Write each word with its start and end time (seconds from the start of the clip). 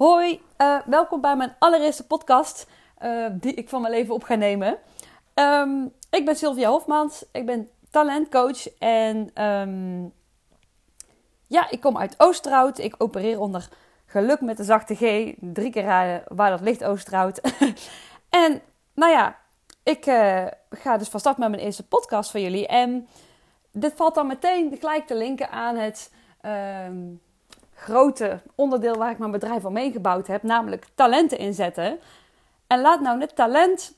Hoi, 0.00 0.40
uh, 0.58 0.80
welkom 0.86 1.20
bij 1.20 1.36
mijn 1.36 1.54
allereerste 1.58 2.06
podcast 2.06 2.66
uh, 3.02 3.26
die 3.32 3.54
ik 3.54 3.68
van 3.68 3.80
mijn 3.80 3.92
leven 3.92 4.14
op 4.14 4.22
ga 4.22 4.34
nemen. 4.34 4.78
Um, 5.34 5.92
ik 6.10 6.24
ben 6.24 6.36
Sylvia 6.36 6.68
Hofmans, 6.68 7.24
ik 7.32 7.46
ben 7.46 7.68
talentcoach 7.90 8.78
en 8.78 9.44
um, 9.44 10.12
ja, 11.46 11.70
ik 11.70 11.80
kom 11.80 11.98
uit 11.98 12.14
Oosterhout. 12.18 12.78
Ik 12.78 12.94
opereer 12.98 13.40
onder 13.40 13.68
geluk 14.06 14.40
met 14.40 14.56
de 14.56 14.64
zachte 14.64 14.94
G. 14.94 15.34
Drie 15.40 15.70
keer 15.70 16.22
waar 16.28 16.50
dat 16.50 16.60
ligt, 16.60 16.84
Oosterhout. 16.84 17.40
en 18.44 18.62
nou 18.94 19.12
ja, 19.12 19.38
ik 19.82 20.06
uh, 20.06 20.46
ga 20.70 20.96
dus 20.96 21.08
van 21.08 21.20
start 21.20 21.38
met 21.38 21.50
mijn 21.50 21.62
eerste 21.62 21.86
podcast 21.86 22.30
voor 22.30 22.40
jullie. 22.40 22.66
En 22.66 23.08
dit 23.72 23.92
valt 23.96 24.14
dan 24.14 24.26
meteen 24.26 24.76
gelijk 24.78 25.06
te 25.06 25.14
linken 25.14 25.50
aan 25.50 25.76
het... 25.76 26.12
Um, 26.86 27.20
grote 27.80 28.40
onderdeel 28.54 28.94
waar 28.94 29.10
ik 29.10 29.18
mijn 29.18 29.30
bedrijf 29.30 29.64
al 29.64 29.70
meegebouwd 29.70 30.26
heb, 30.26 30.42
namelijk 30.42 30.86
talenten 30.94 31.38
inzetten. 31.38 31.98
En 32.66 32.80
laat 32.80 33.00
nou 33.00 33.18
net 33.18 33.36
talent 33.36 33.94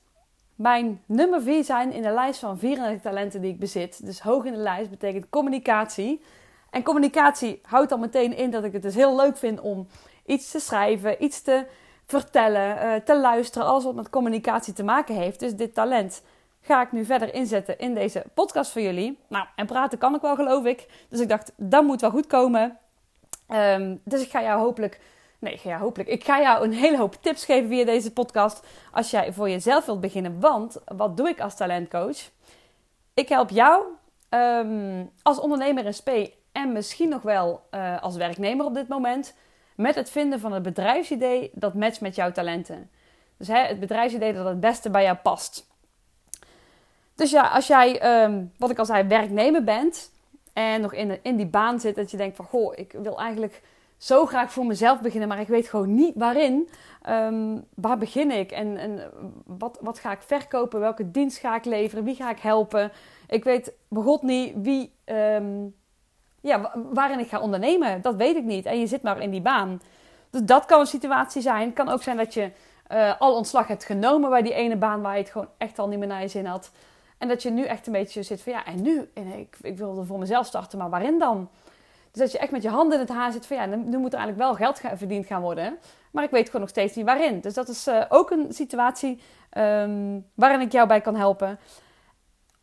mijn 0.54 1.02
nummer 1.06 1.42
4 1.42 1.64
zijn 1.64 1.92
in 1.92 2.02
de 2.02 2.10
lijst 2.10 2.40
van 2.40 2.58
34 2.58 3.02
talenten 3.02 3.40
die 3.40 3.52
ik 3.52 3.58
bezit. 3.58 4.06
Dus 4.06 4.20
hoog 4.20 4.44
in 4.44 4.52
de 4.52 4.58
lijst 4.58 4.90
betekent 4.90 5.28
communicatie. 5.30 6.22
En 6.70 6.82
communicatie 6.82 7.60
houdt 7.62 7.90
dan 7.90 8.00
meteen 8.00 8.36
in 8.36 8.50
dat 8.50 8.64
ik 8.64 8.72
het 8.72 8.82
dus 8.82 8.94
heel 8.94 9.16
leuk 9.16 9.36
vind 9.36 9.60
om 9.60 9.86
iets 10.26 10.50
te 10.50 10.60
schrijven, 10.60 11.24
iets 11.24 11.42
te 11.42 11.66
vertellen, 12.06 12.76
uh, 12.76 12.94
te 12.94 13.18
luisteren, 13.20 13.68
alles 13.68 13.84
wat 13.84 13.94
met 13.94 14.10
communicatie 14.10 14.72
te 14.72 14.84
maken 14.84 15.14
heeft. 15.14 15.40
Dus 15.40 15.54
dit 15.54 15.74
talent 15.74 16.22
ga 16.60 16.82
ik 16.82 16.92
nu 16.92 17.04
verder 17.04 17.34
inzetten 17.34 17.78
in 17.78 17.94
deze 17.94 18.24
podcast 18.34 18.70
voor 18.72 18.82
jullie. 18.82 19.18
Nou, 19.28 19.46
en 19.56 19.66
praten 19.66 19.98
kan 19.98 20.14
ik 20.14 20.20
wel, 20.20 20.34
geloof 20.34 20.64
ik. 20.64 21.06
Dus 21.08 21.20
ik 21.20 21.28
dacht, 21.28 21.52
dat 21.56 21.84
moet 21.84 22.00
wel 22.00 22.10
goed 22.10 22.26
komen. 22.26 22.78
Um, 23.54 24.00
dus 24.04 24.22
ik 24.22 24.30
ga 24.30 24.42
jou 24.42 24.60
hopelijk, 24.60 25.00
nee, 25.38 25.60
ja, 25.62 25.78
hopelijk, 25.78 26.08
ik 26.08 26.24
ga 26.24 26.40
jou 26.40 26.64
een 26.64 26.72
hele 26.72 26.96
hoop 26.96 27.14
tips 27.20 27.44
geven 27.44 27.68
via 27.68 27.84
deze 27.84 28.12
podcast 28.12 28.66
als 28.92 29.10
jij 29.10 29.32
voor 29.32 29.50
jezelf 29.50 29.86
wilt 29.86 30.00
beginnen. 30.00 30.40
Want 30.40 30.76
wat 30.84 31.16
doe 31.16 31.28
ik 31.28 31.40
als 31.40 31.56
talentcoach? 31.56 32.18
Ik 33.14 33.28
help 33.28 33.50
jou 33.50 33.84
um, 34.30 35.10
als 35.22 35.40
ondernemer 35.40 35.84
in 35.84 35.94
SP 36.00 36.10
en 36.52 36.72
misschien 36.72 37.08
nog 37.08 37.22
wel 37.22 37.62
uh, 37.70 38.02
als 38.02 38.16
werknemer 38.16 38.66
op 38.66 38.74
dit 38.74 38.88
moment 38.88 39.34
met 39.76 39.94
het 39.94 40.10
vinden 40.10 40.40
van 40.40 40.52
het 40.52 40.62
bedrijfsidee 40.62 41.50
dat 41.54 41.74
matcht 41.74 42.00
met 42.00 42.14
jouw 42.14 42.32
talenten. 42.32 42.90
Dus 43.36 43.48
hè, 43.48 43.58
het 43.58 43.80
bedrijfsidee 43.80 44.32
dat 44.32 44.46
het 44.46 44.60
beste 44.60 44.90
bij 44.90 45.02
jou 45.02 45.16
past. 45.16 45.66
Dus 47.14 47.30
ja, 47.30 47.48
als 47.48 47.66
jij, 47.66 48.22
um, 48.24 48.52
wat 48.58 48.70
ik 48.70 48.78
al 48.78 48.84
zei, 48.84 49.08
werknemer 49.08 49.64
bent, 49.64 50.10
en 50.52 50.80
nog 50.80 50.92
in, 50.92 51.18
in 51.22 51.36
die 51.36 51.46
baan 51.46 51.80
zit 51.80 51.94
dat 51.94 52.10
je 52.10 52.16
denkt 52.16 52.36
van 52.36 52.44
goh, 52.44 52.72
ik 52.76 52.94
wil 53.02 53.18
eigenlijk 53.18 53.62
zo 53.96 54.26
graag 54.26 54.52
voor 54.52 54.66
mezelf 54.66 55.00
beginnen, 55.00 55.28
maar 55.28 55.40
ik 55.40 55.48
weet 55.48 55.68
gewoon 55.68 55.94
niet 55.94 56.12
waarin. 56.16 56.68
Um, 57.08 57.64
waar 57.74 57.98
begin 57.98 58.30
ik 58.30 58.50
en, 58.50 58.76
en 58.76 59.10
wat, 59.46 59.78
wat 59.80 59.98
ga 59.98 60.12
ik 60.12 60.22
verkopen? 60.22 60.80
Welke 60.80 61.10
dienst 61.10 61.38
ga 61.38 61.56
ik 61.56 61.64
leveren? 61.64 62.04
Wie 62.04 62.14
ga 62.14 62.30
ik 62.30 62.38
helpen? 62.38 62.92
Ik 63.28 63.44
weet 63.44 63.72
begot 63.88 64.22
niet 64.22 64.54
wie, 64.56 64.92
um, 65.04 65.74
ja, 66.40 66.72
waarin 66.92 67.18
ik 67.18 67.28
ga 67.28 67.40
ondernemen. 67.40 68.02
Dat 68.02 68.14
weet 68.14 68.36
ik 68.36 68.44
niet. 68.44 68.66
En 68.66 68.80
je 68.80 68.86
zit 68.86 69.02
maar 69.02 69.20
in 69.20 69.30
die 69.30 69.40
baan. 69.40 69.80
Dus 70.30 70.42
dat 70.42 70.64
kan 70.64 70.80
een 70.80 70.86
situatie 70.86 71.42
zijn. 71.42 71.66
Het 71.66 71.74
kan 71.74 71.88
ook 71.88 72.02
zijn 72.02 72.16
dat 72.16 72.34
je 72.34 72.50
uh, 72.92 73.20
al 73.20 73.36
ontslag 73.36 73.66
hebt 73.66 73.84
genomen 73.84 74.30
bij 74.30 74.42
die 74.42 74.54
ene 74.54 74.76
baan 74.76 75.02
waar 75.02 75.14
je 75.14 75.22
het 75.22 75.30
gewoon 75.30 75.48
echt 75.58 75.78
al 75.78 75.88
niet 75.88 75.98
meer 75.98 76.08
naar 76.08 76.20
je 76.20 76.28
zin 76.28 76.46
had. 76.46 76.70
En 77.22 77.28
dat 77.28 77.42
je 77.42 77.50
nu 77.50 77.64
echt 77.64 77.86
een 77.86 77.92
beetje 77.92 78.22
zit 78.22 78.42
van 78.42 78.52
ja, 78.52 78.64
en 78.64 78.82
nu? 78.82 79.10
En 79.14 79.38
ik, 79.38 79.56
ik 79.60 79.78
wilde 79.78 80.04
voor 80.04 80.18
mezelf 80.18 80.46
starten, 80.46 80.78
maar 80.78 80.90
waarin 80.90 81.18
dan? 81.18 81.48
Dus 82.10 82.20
dat 82.20 82.32
je 82.32 82.38
echt 82.38 82.50
met 82.50 82.62
je 82.62 82.68
handen 82.68 82.94
in 82.94 83.04
het 83.04 83.14
haar 83.14 83.32
zit 83.32 83.46
van 83.46 83.56
ja, 83.56 83.66
nu 83.66 83.98
moet 83.98 84.12
er 84.12 84.18
eigenlijk 84.18 84.36
wel 84.36 84.54
geld 84.54 84.78
gaan, 84.78 84.98
verdiend 84.98 85.26
gaan 85.26 85.42
worden. 85.42 85.78
Maar 86.12 86.24
ik 86.24 86.30
weet 86.30 86.46
gewoon 86.46 86.60
nog 86.60 86.70
steeds 86.70 86.96
niet 86.96 87.04
waarin. 87.04 87.40
Dus 87.40 87.54
dat 87.54 87.68
is 87.68 87.88
uh, 87.88 88.04
ook 88.08 88.30
een 88.30 88.52
situatie 88.52 89.20
um, 89.58 90.26
waarin 90.34 90.60
ik 90.60 90.72
jou 90.72 90.88
bij 90.88 91.00
kan 91.00 91.16
helpen. 91.16 91.58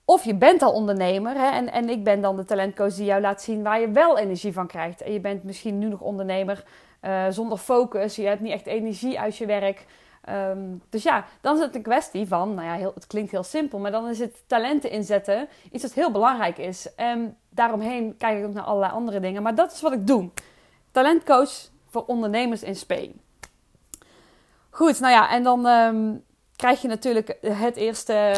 Of 0.05 0.23
je 0.23 0.35
bent 0.35 0.61
al 0.61 0.73
ondernemer 0.73 1.35
hè, 1.35 1.49
en, 1.49 1.71
en 1.71 1.89
ik 1.89 2.03
ben 2.03 2.21
dan 2.21 2.35
de 2.35 2.45
talentcoach 2.45 2.93
die 2.93 3.05
jou 3.05 3.21
laat 3.21 3.41
zien 3.41 3.63
waar 3.63 3.79
je 3.79 3.91
wel 3.91 4.17
energie 4.17 4.53
van 4.53 4.67
krijgt. 4.67 5.01
En 5.01 5.13
je 5.13 5.19
bent 5.19 5.43
misschien 5.43 5.79
nu 5.79 5.87
nog 5.87 6.01
ondernemer 6.01 6.63
uh, 7.01 7.25
zonder 7.29 7.57
focus. 7.57 8.15
Je 8.15 8.27
hebt 8.27 8.41
niet 8.41 8.53
echt 8.53 8.67
energie 8.67 9.19
uit 9.19 9.37
je 9.37 9.45
werk. 9.45 9.85
Um, 10.31 10.81
dus 10.89 11.03
ja, 11.03 11.25
dan 11.41 11.55
is 11.55 11.61
het 11.61 11.75
een 11.75 11.81
kwestie 11.81 12.27
van, 12.27 12.53
nou 12.53 12.67
ja, 12.67 12.73
heel, 12.73 12.91
het 12.93 13.07
klinkt 13.07 13.31
heel 13.31 13.43
simpel, 13.43 13.79
maar 13.79 13.91
dan 13.91 14.09
is 14.09 14.19
het 14.19 14.43
talenten 14.47 14.91
inzetten 14.91 15.47
iets 15.71 15.83
dat 15.83 15.93
heel 15.93 16.11
belangrijk 16.11 16.57
is. 16.57 16.95
En 16.95 17.37
daaromheen 17.49 18.17
kijk 18.17 18.39
ik 18.39 18.45
ook 18.45 18.53
naar 18.53 18.63
allerlei 18.63 18.93
andere 18.93 19.19
dingen, 19.19 19.43
maar 19.43 19.55
dat 19.55 19.71
is 19.71 19.81
wat 19.81 19.93
ik 19.93 20.07
doe. 20.07 20.29
Talentcoach 20.91 21.69
voor 21.87 22.05
ondernemers 22.05 22.63
in 22.63 22.75
Spain. 22.75 23.21
Goed, 24.69 24.99
nou 24.99 25.13
ja, 25.13 25.29
en 25.29 25.43
dan 25.43 25.65
um, 25.65 26.23
krijg 26.55 26.81
je 26.81 26.87
natuurlijk 26.87 27.37
het 27.41 27.75
eerste 27.75 28.33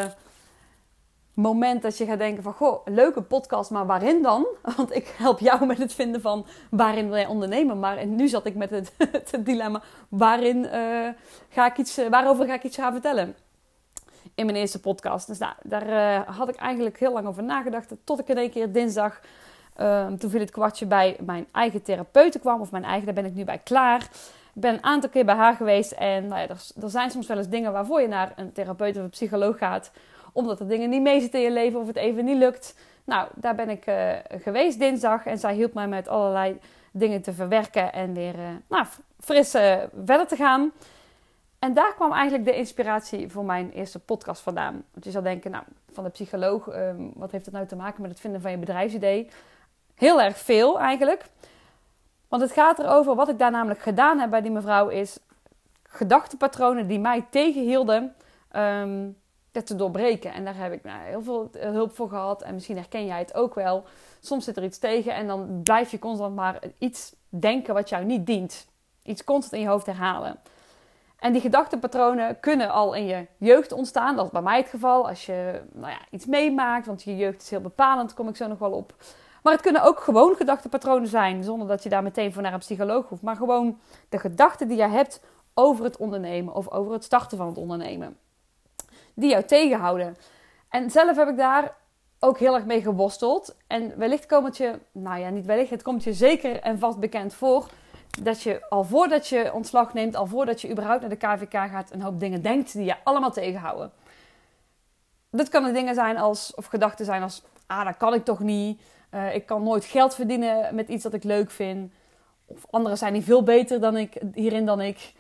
moment 1.33 1.81
dat 1.81 1.97
je 1.97 2.05
gaat 2.05 2.17
denken 2.17 2.43
van... 2.43 2.53
Goh, 2.53 2.85
leuke 2.85 3.21
podcast, 3.21 3.69
maar 3.69 3.85
waarin 3.85 4.21
dan? 4.21 4.45
Want 4.77 4.95
ik 4.95 5.15
help 5.17 5.39
jou 5.39 5.65
met 5.65 5.77
het 5.77 5.93
vinden 5.93 6.21
van 6.21 6.45
waarin 6.69 7.07
wil 7.07 7.15
jij 7.15 7.27
ondernemen. 7.27 7.79
Maar 7.79 8.05
nu 8.05 8.27
zat 8.27 8.45
ik 8.45 8.55
met 8.55 8.69
het, 8.69 8.93
het 9.11 9.37
dilemma, 9.39 9.81
waarin, 10.09 10.57
uh, 10.57 11.07
ga 11.49 11.65
ik 11.65 11.77
iets, 11.77 11.99
waarover 12.09 12.45
ga 12.45 12.53
ik 12.53 12.63
iets 12.63 12.77
gaan 12.77 12.91
vertellen? 12.91 13.35
In 14.35 14.45
mijn 14.45 14.57
eerste 14.57 14.79
podcast. 14.79 15.27
Dus 15.27 15.37
nou, 15.37 15.53
daar 15.63 15.87
uh, 15.87 16.37
had 16.37 16.49
ik 16.49 16.55
eigenlijk 16.55 16.99
heel 16.99 17.13
lang 17.13 17.27
over 17.27 17.43
nagedacht. 17.43 17.93
Tot 18.03 18.19
ik 18.19 18.27
in 18.27 18.37
één 18.37 18.51
keer 18.51 18.71
dinsdag, 18.71 19.21
uh, 19.77 20.07
toen 20.07 20.29
viel 20.29 20.39
het 20.39 20.51
kwartje 20.51 20.85
bij 20.85 21.17
mijn 21.25 21.47
eigen 21.51 21.81
therapeute 21.81 22.39
kwam. 22.39 22.61
Of 22.61 22.71
mijn 22.71 22.83
eigen, 22.83 23.05
daar 23.05 23.13
ben 23.13 23.25
ik 23.25 23.33
nu 23.33 23.43
bij 23.43 23.57
klaar. 23.57 24.01
Ik 24.53 24.61
ben 24.61 24.73
een 24.73 24.83
aantal 24.83 25.09
keer 25.09 25.25
bij 25.25 25.35
haar 25.35 25.55
geweest. 25.55 25.91
En 25.91 26.27
nou 26.27 26.41
ja, 26.41 26.47
er, 26.47 26.63
er 26.81 26.89
zijn 26.89 27.11
soms 27.11 27.27
wel 27.27 27.37
eens 27.37 27.49
dingen 27.49 27.71
waarvoor 27.71 28.01
je 28.01 28.07
naar 28.07 28.33
een 28.35 28.51
therapeut 28.51 28.97
of 28.97 29.03
een 29.03 29.09
psycholoog 29.09 29.57
gaat 29.57 29.91
omdat 30.31 30.59
er 30.59 30.67
dingen 30.67 30.89
niet 30.89 31.01
meezitten 31.01 31.39
in 31.39 31.45
je 31.45 31.51
leven 31.51 31.79
of 31.79 31.87
het 31.87 31.95
even 31.95 32.25
niet 32.25 32.37
lukt. 32.37 32.75
Nou, 33.03 33.27
daar 33.35 33.55
ben 33.55 33.69
ik 33.69 33.87
uh, 33.87 34.11
geweest 34.29 34.79
dinsdag 34.79 35.25
en 35.25 35.37
zij 35.37 35.53
hielp 35.53 35.73
mij 35.73 35.87
met 35.87 36.07
allerlei 36.07 36.59
dingen 36.91 37.21
te 37.21 37.33
verwerken 37.33 37.93
en 37.93 38.13
weer 38.13 38.35
uh, 38.35 38.41
nou, 38.67 38.85
fris 39.19 39.49
verder 40.05 40.27
te 40.27 40.35
gaan. 40.35 40.71
En 41.59 41.73
daar 41.73 41.93
kwam 41.93 42.11
eigenlijk 42.11 42.45
de 42.45 42.55
inspiratie 42.55 43.29
voor 43.29 43.45
mijn 43.45 43.71
eerste 43.71 43.99
podcast 43.99 44.41
vandaan. 44.41 44.83
Want 44.91 45.05
je 45.05 45.11
zou 45.11 45.23
denken, 45.23 45.51
nou, 45.51 45.63
van 45.91 46.03
de 46.03 46.09
psycholoog, 46.09 46.67
ehm, 46.67 47.07
wat 47.13 47.31
heeft 47.31 47.45
het 47.45 47.53
nou 47.53 47.67
te 47.67 47.75
maken 47.75 48.01
met 48.01 48.11
het 48.11 48.19
vinden 48.19 48.41
van 48.41 48.51
je 48.51 48.57
bedrijfsidee? 48.57 49.29
Heel 49.95 50.21
erg 50.21 50.37
veel 50.37 50.79
eigenlijk. 50.79 51.25
Want 52.27 52.41
het 52.41 52.51
gaat 52.51 52.79
erover, 52.79 53.15
wat 53.15 53.29
ik 53.29 53.39
daar 53.39 53.51
namelijk 53.51 53.79
gedaan 53.79 54.19
heb 54.19 54.29
bij 54.29 54.41
die 54.41 54.51
mevrouw, 54.51 54.87
is 54.87 55.19
gedachtepatronen 55.83 56.87
die 56.87 56.99
mij 56.99 57.25
tegenhielden 57.29 58.15
um, 58.55 59.17
dat 59.51 59.65
te 59.65 59.75
doorbreken. 59.75 60.33
En 60.33 60.45
daar 60.45 60.57
heb 60.57 60.73
ik 60.73 60.83
nou, 60.83 60.99
heel 61.03 61.23
veel 61.23 61.49
hulp 61.51 61.95
voor 61.95 62.09
gehad. 62.09 62.41
En 62.41 62.53
misschien 62.53 62.77
herken 62.77 63.05
jij 63.05 63.19
het 63.19 63.33
ook 63.33 63.55
wel. 63.55 63.83
Soms 64.19 64.45
zit 64.45 64.57
er 64.57 64.63
iets 64.63 64.77
tegen 64.77 65.13
en 65.13 65.27
dan 65.27 65.61
blijf 65.63 65.91
je 65.91 65.99
constant 65.99 66.35
maar 66.35 66.59
iets 66.77 67.15
denken 67.29 67.73
wat 67.73 67.89
jou 67.89 68.05
niet 68.05 68.25
dient. 68.25 68.67
Iets 69.03 69.23
constant 69.23 69.53
in 69.53 69.61
je 69.61 69.67
hoofd 69.67 69.85
herhalen. 69.85 70.39
En 71.19 71.31
die 71.31 71.41
gedachtenpatronen 71.41 72.39
kunnen 72.39 72.69
al 72.69 72.93
in 72.93 73.05
je 73.05 73.25
jeugd 73.37 73.71
ontstaan. 73.71 74.15
Dat 74.15 74.25
is 74.25 74.31
bij 74.31 74.41
mij 74.41 74.57
het 74.57 74.69
geval. 74.69 75.07
Als 75.07 75.25
je 75.25 75.61
nou 75.73 75.91
ja, 75.91 75.99
iets 76.09 76.25
meemaakt, 76.25 76.85
want 76.85 77.03
je 77.03 77.17
jeugd 77.17 77.41
is 77.41 77.49
heel 77.49 77.61
bepalend, 77.61 78.13
kom 78.13 78.27
ik 78.27 78.35
zo 78.35 78.47
nog 78.47 78.59
wel 78.59 78.71
op. 78.71 78.95
Maar 79.43 79.53
het 79.53 79.61
kunnen 79.61 79.83
ook 79.83 79.99
gewoon 79.99 80.35
gedachtenpatronen 80.35 81.07
zijn, 81.07 81.43
zonder 81.43 81.67
dat 81.67 81.83
je 81.83 81.89
daar 81.89 82.03
meteen 82.03 82.33
voor 82.33 82.41
naar 82.41 82.53
een 82.53 82.59
psycholoog 82.59 83.09
hoeft. 83.09 83.21
Maar 83.21 83.35
gewoon 83.35 83.79
de 84.09 84.19
gedachten 84.19 84.67
die 84.67 84.77
je 84.77 84.87
hebt 84.87 85.21
over 85.53 85.83
het 85.83 85.97
ondernemen 85.97 86.53
of 86.53 86.69
over 86.69 86.93
het 86.93 87.03
starten 87.03 87.37
van 87.37 87.47
het 87.47 87.57
ondernemen 87.57 88.17
die 89.21 89.29
jou 89.29 89.43
tegenhouden. 89.43 90.17
En 90.69 90.89
zelf 90.89 91.15
heb 91.15 91.27
ik 91.27 91.37
daar 91.37 91.75
ook 92.19 92.39
heel 92.39 92.55
erg 92.55 92.65
mee 92.65 92.81
geworsteld. 92.81 93.55
En 93.67 93.97
wellicht 93.97 94.25
komt 94.25 94.45
het 94.45 94.57
je, 94.57 94.79
nou 94.91 95.19
ja, 95.19 95.29
niet 95.29 95.45
wellicht, 95.45 95.69
het 95.69 95.83
komt 95.83 96.03
je 96.03 96.13
zeker 96.13 96.59
en 96.59 96.79
vast 96.79 96.99
bekend 96.99 97.33
voor. 97.33 97.69
Dat 98.21 98.41
je 98.41 98.69
al 98.69 98.83
voordat 98.83 99.27
je 99.27 99.53
ontslag 99.53 99.93
neemt, 99.93 100.15
al 100.15 100.25
voordat 100.25 100.61
je 100.61 100.69
überhaupt 100.69 101.01
naar 101.01 101.09
de 101.09 101.15
KVK 101.15 101.51
gaat, 101.51 101.91
een 101.91 102.01
hoop 102.01 102.19
dingen 102.19 102.41
denkt 102.41 102.73
die 102.73 102.85
je 102.85 102.95
allemaal 103.03 103.31
tegenhouden. 103.31 103.91
Dat 105.29 105.49
kunnen 105.49 105.73
dingen 105.73 105.95
zijn 105.95 106.17
als, 106.17 106.55
of 106.55 106.65
gedachten 106.65 107.05
zijn 107.05 107.21
als, 107.21 107.43
ah, 107.67 107.85
dat 107.85 107.97
kan 107.97 108.13
ik 108.13 108.25
toch 108.25 108.39
niet. 108.39 108.81
Uh, 109.11 109.35
ik 109.35 109.45
kan 109.45 109.63
nooit 109.63 109.85
geld 109.85 110.15
verdienen 110.15 110.75
met 110.75 110.87
iets 110.87 111.03
dat 111.03 111.13
ik 111.13 111.23
leuk 111.23 111.51
vind. 111.51 111.91
Of 112.45 112.65
anderen 112.69 112.97
zijn 112.97 113.13
niet 113.13 113.23
veel 113.23 113.43
beter 113.43 113.79
dan 113.79 113.97
ik, 113.97 114.21
hierin 114.33 114.65
dan 114.65 114.81
ik. 114.81 115.13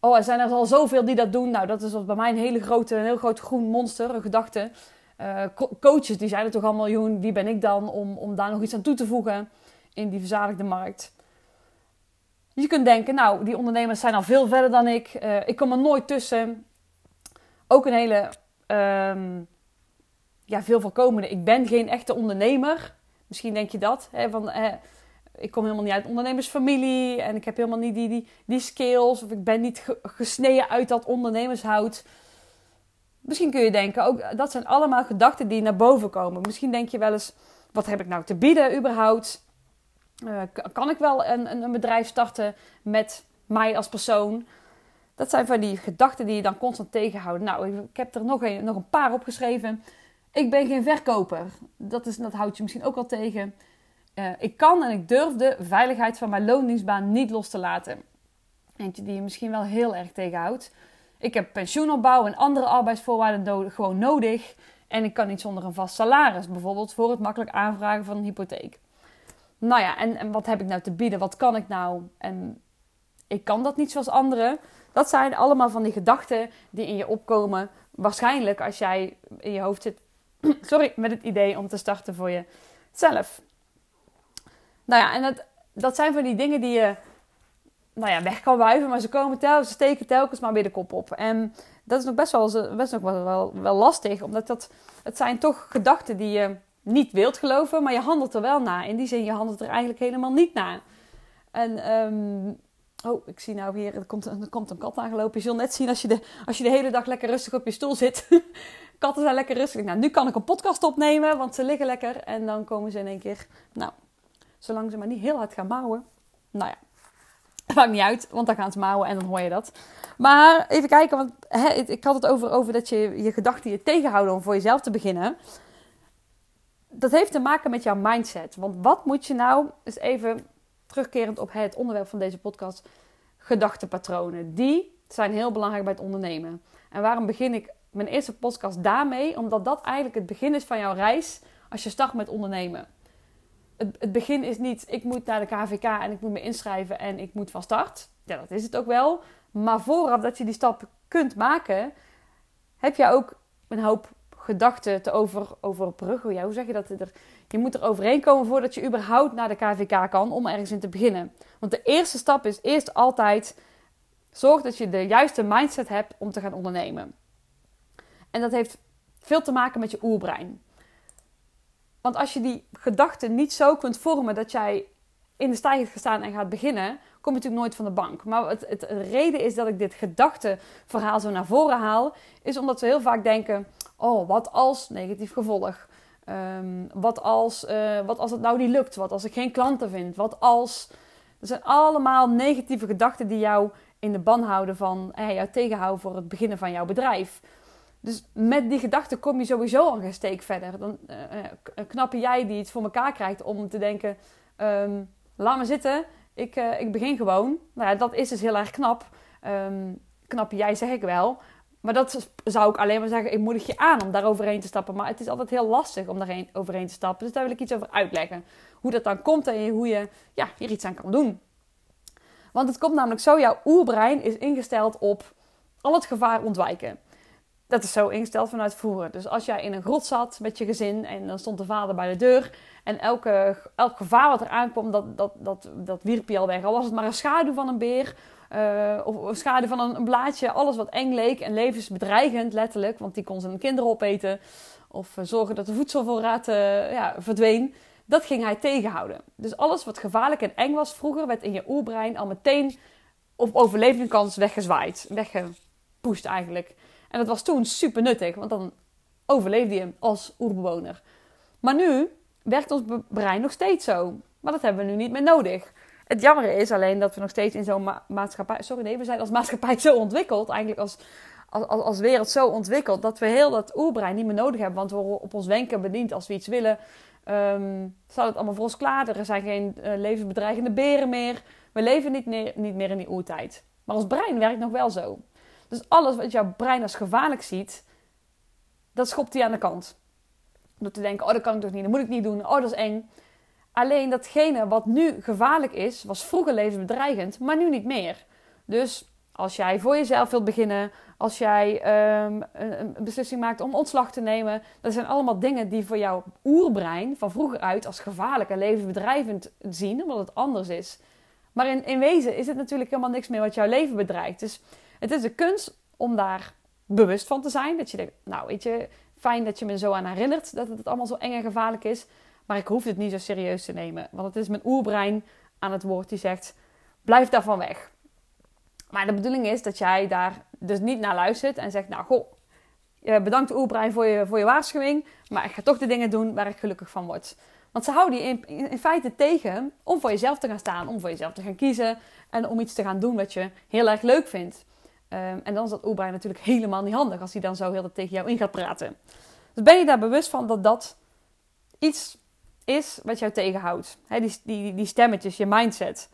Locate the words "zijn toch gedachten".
95.16-96.16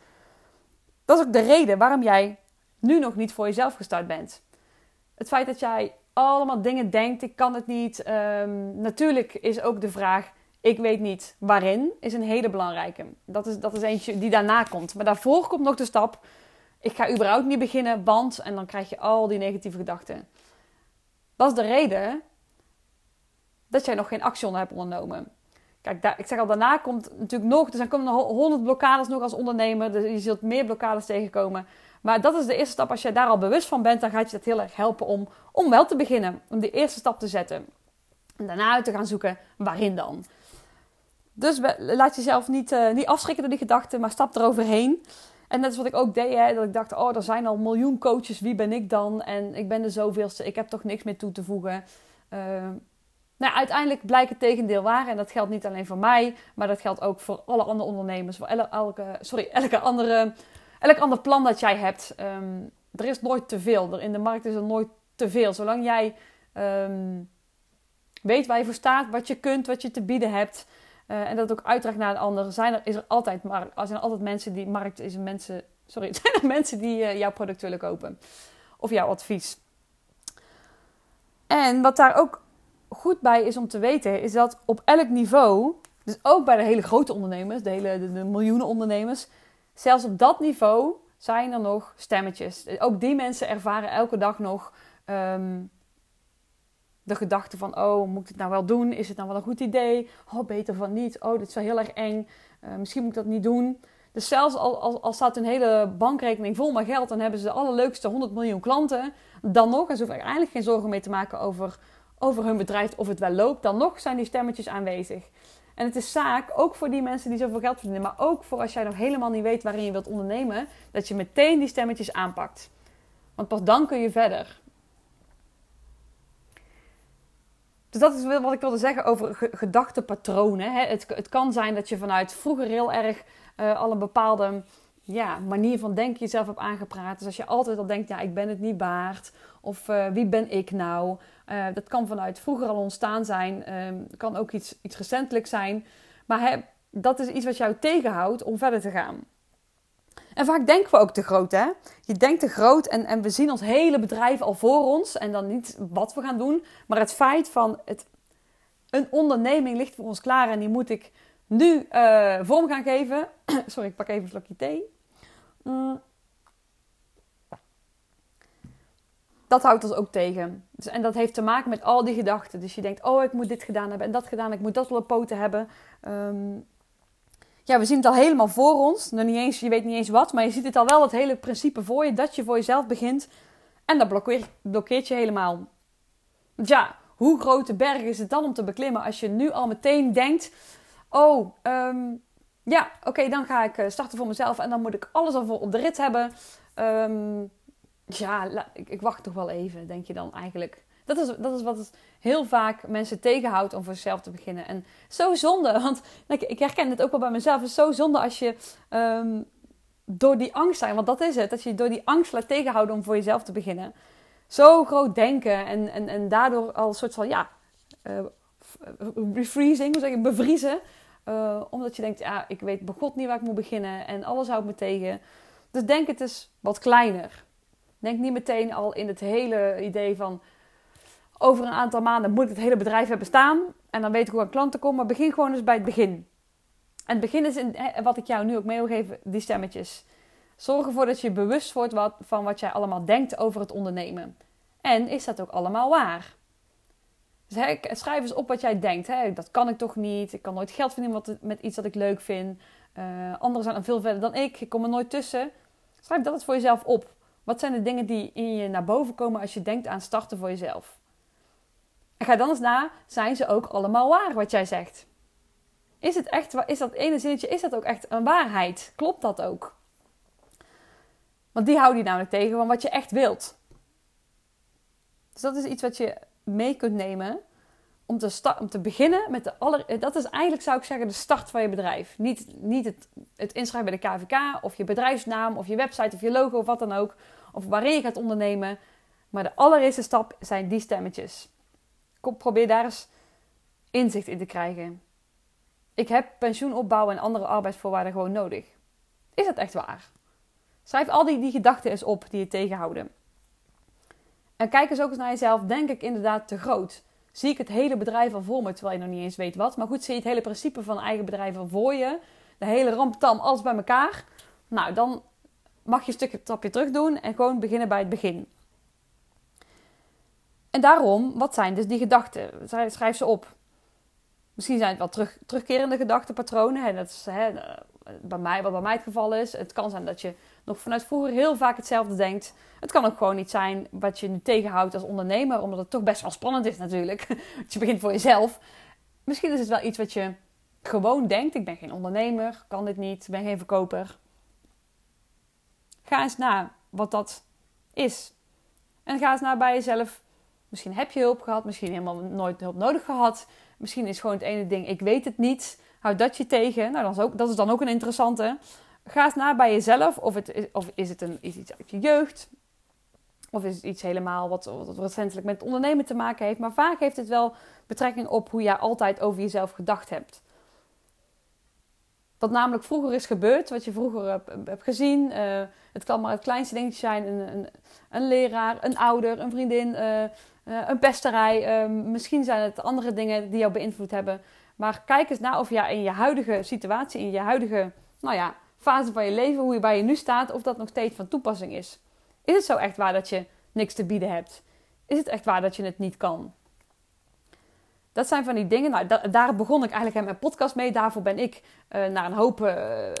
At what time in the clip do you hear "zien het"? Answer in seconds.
177.85-178.05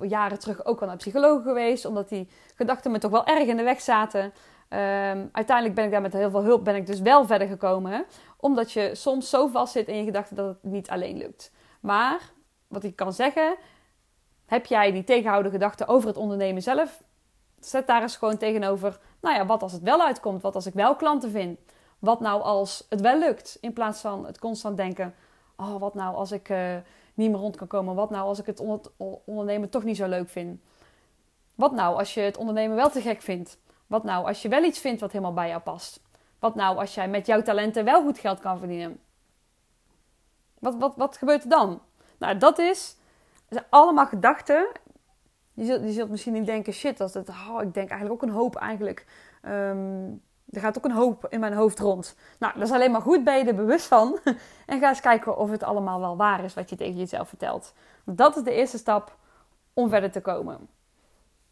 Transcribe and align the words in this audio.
jaren 0.00 0.38
terug 0.38 0.64
ook 0.64 0.80
al 0.80 0.86
naar 0.86 0.96
psycholoog 0.96 1.42
geweest. 1.42 1.84
Omdat 1.84 2.08
die 2.08 2.28
gedachten 2.54 2.90
me 2.90 2.98
toch 2.98 3.10
wel 3.10 3.26
erg 3.26 3.48
in 3.48 3.56
de 3.56 3.62
weg 3.62 3.80
zaten. 3.80 4.32
Um, 4.72 5.28
uiteindelijk 5.32 5.74
ben 5.74 5.84
ik 5.84 5.90
daar 5.90 6.00
met 6.00 6.12
heel 6.12 6.30
veel 6.30 6.42
hulp 6.42 6.64
ben 6.64 6.74
ik 6.74 6.86
dus 6.86 7.00
wel 7.00 7.26
verder 7.26 7.48
gekomen. 7.48 8.04
Omdat 8.36 8.72
je 8.72 8.94
soms 8.94 9.30
zo 9.30 9.46
vast 9.46 9.72
zit 9.72 9.88
in 9.88 9.96
je 9.96 10.04
gedachten 10.04 10.36
dat 10.36 10.46
het 10.46 10.62
niet 10.62 10.90
alleen 10.90 11.16
lukt. 11.16 11.52
Maar 11.80 12.20
wat 12.68 12.84
ik 12.84 12.96
kan 12.96 13.12
zeggen, 13.12 13.56
heb 14.46 14.66
jij 14.66 14.92
die 14.92 15.04
tegenhouden 15.04 15.52
gedachten 15.52 15.88
over 15.88 16.08
het 16.08 16.16
ondernemen 16.16 16.62
zelf? 16.62 17.02
Zet 17.60 17.86
daar 17.86 18.02
eens 18.02 18.16
gewoon 18.16 18.36
tegenover. 18.36 18.98
Nou 19.20 19.36
ja, 19.36 19.46
wat 19.46 19.62
als 19.62 19.72
het 19.72 19.82
wel 19.82 20.02
uitkomt? 20.02 20.42
Wat 20.42 20.54
als 20.54 20.66
ik 20.66 20.74
wel 20.74 20.96
klanten 20.96 21.30
vind? 21.30 21.58
Wat 21.98 22.20
nou 22.20 22.42
als 22.42 22.86
het 22.88 23.00
wel 23.00 23.18
lukt? 23.18 23.58
In 23.60 23.72
plaats 23.72 24.00
van 24.00 24.26
het 24.26 24.38
constant 24.38 24.76
denken: 24.76 25.14
oh, 25.56 25.76
wat 25.80 25.94
nou 25.94 26.14
als 26.14 26.32
ik 26.32 26.48
uh, 26.48 26.76
niet 27.14 27.30
meer 27.30 27.40
rond 27.40 27.56
kan 27.56 27.66
komen? 27.66 27.94
Wat 27.94 28.10
nou 28.10 28.26
als 28.26 28.38
ik 28.38 28.46
het 28.46 28.60
ondernemen 29.24 29.68
toch 29.68 29.84
niet 29.84 29.96
zo 29.96 30.08
leuk 30.08 30.28
vind? 30.28 30.60
Wat 31.54 31.72
nou 31.72 31.98
als 31.98 32.14
je 32.14 32.20
het 32.20 32.36
ondernemen 32.36 32.76
wel 32.76 32.90
te 32.90 33.00
gek 33.00 33.22
vindt? 33.22 33.58
Wat 33.90 34.04
nou 34.04 34.26
als 34.26 34.42
je 34.42 34.48
wel 34.48 34.62
iets 34.62 34.78
vindt 34.78 35.00
wat 35.00 35.12
helemaal 35.12 35.32
bij 35.32 35.48
jou 35.48 35.60
past? 35.60 36.00
Wat 36.38 36.54
nou 36.54 36.76
als 36.76 36.94
jij 36.94 37.08
met 37.08 37.26
jouw 37.26 37.42
talenten 37.42 37.84
wel 37.84 38.02
goed 38.02 38.18
geld 38.18 38.40
kan 38.40 38.58
verdienen? 38.58 39.00
Wat, 40.58 40.76
wat, 40.76 40.96
wat 40.96 41.16
gebeurt 41.16 41.42
er 41.42 41.48
dan? 41.48 41.82
Nou, 42.18 42.36
dat 42.36 42.58
is 42.58 42.96
zijn 43.48 43.64
allemaal 43.70 44.06
gedachten. 44.06 44.68
Je 45.52 45.64
zult, 45.64 45.82
je 45.82 45.92
zult 45.92 46.10
misschien 46.10 46.32
niet 46.32 46.46
denken, 46.46 46.72
shit, 46.72 46.98
dat 46.98 47.14
het, 47.14 47.28
oh, 47.28 47.62
ik 47.62 47.74
denk 47.74 47.90
eigenlijk 47.90 48.22
ook 48.22 48.28
een 48.28 48.36
hoop 48.36 48.56
eigenlijk. 48.56 49.06
Um, 49.42 50.22
er 50.50 50.60
gaat 50.60 50.78
ook 50.78 50.84
een 50.84 50.90
hoop 50.90 51.26
in 51.28 51.40
mijn 51.40 51.52
hoofd 51.52 51.78
rond. 51.78 52.16
Nou, 52.38 52.54
dat 52.54 52.62
is 52.62 52.74
alleen 52.74 52.90
maar 52.90 53.00
goed, 53.00 53.24
ben 53.24 53.38
je 53.38 53.44
er 53.44 53.54
bewust 53.54 53.86
van. 53.86 54.18
en 54.66 54.80
ga 54.80 54.88
eens 54.88 55.00
kijken 55.00 55.36
of 55.36 55.50
het 55.50 55.62
allemaal 55.62 56.00
wel 56.00 56.16
waar 56.16 56.44
is 56.44 56.54
wat 56.54 56.70
je 56.70 56.76
tegen 56.76 56.96
jezelf 56.96 57.28
vertelt. 57.28 57.74
Dat 58.04 58.36
is 58.36 58.42
de 58.42 58.52
eerste 58.52 58.78
stap 58.78 59.16
om 59.72 59.88
verder 59.88 60.10
te 60.10 60.20
komen. 60.20 60.68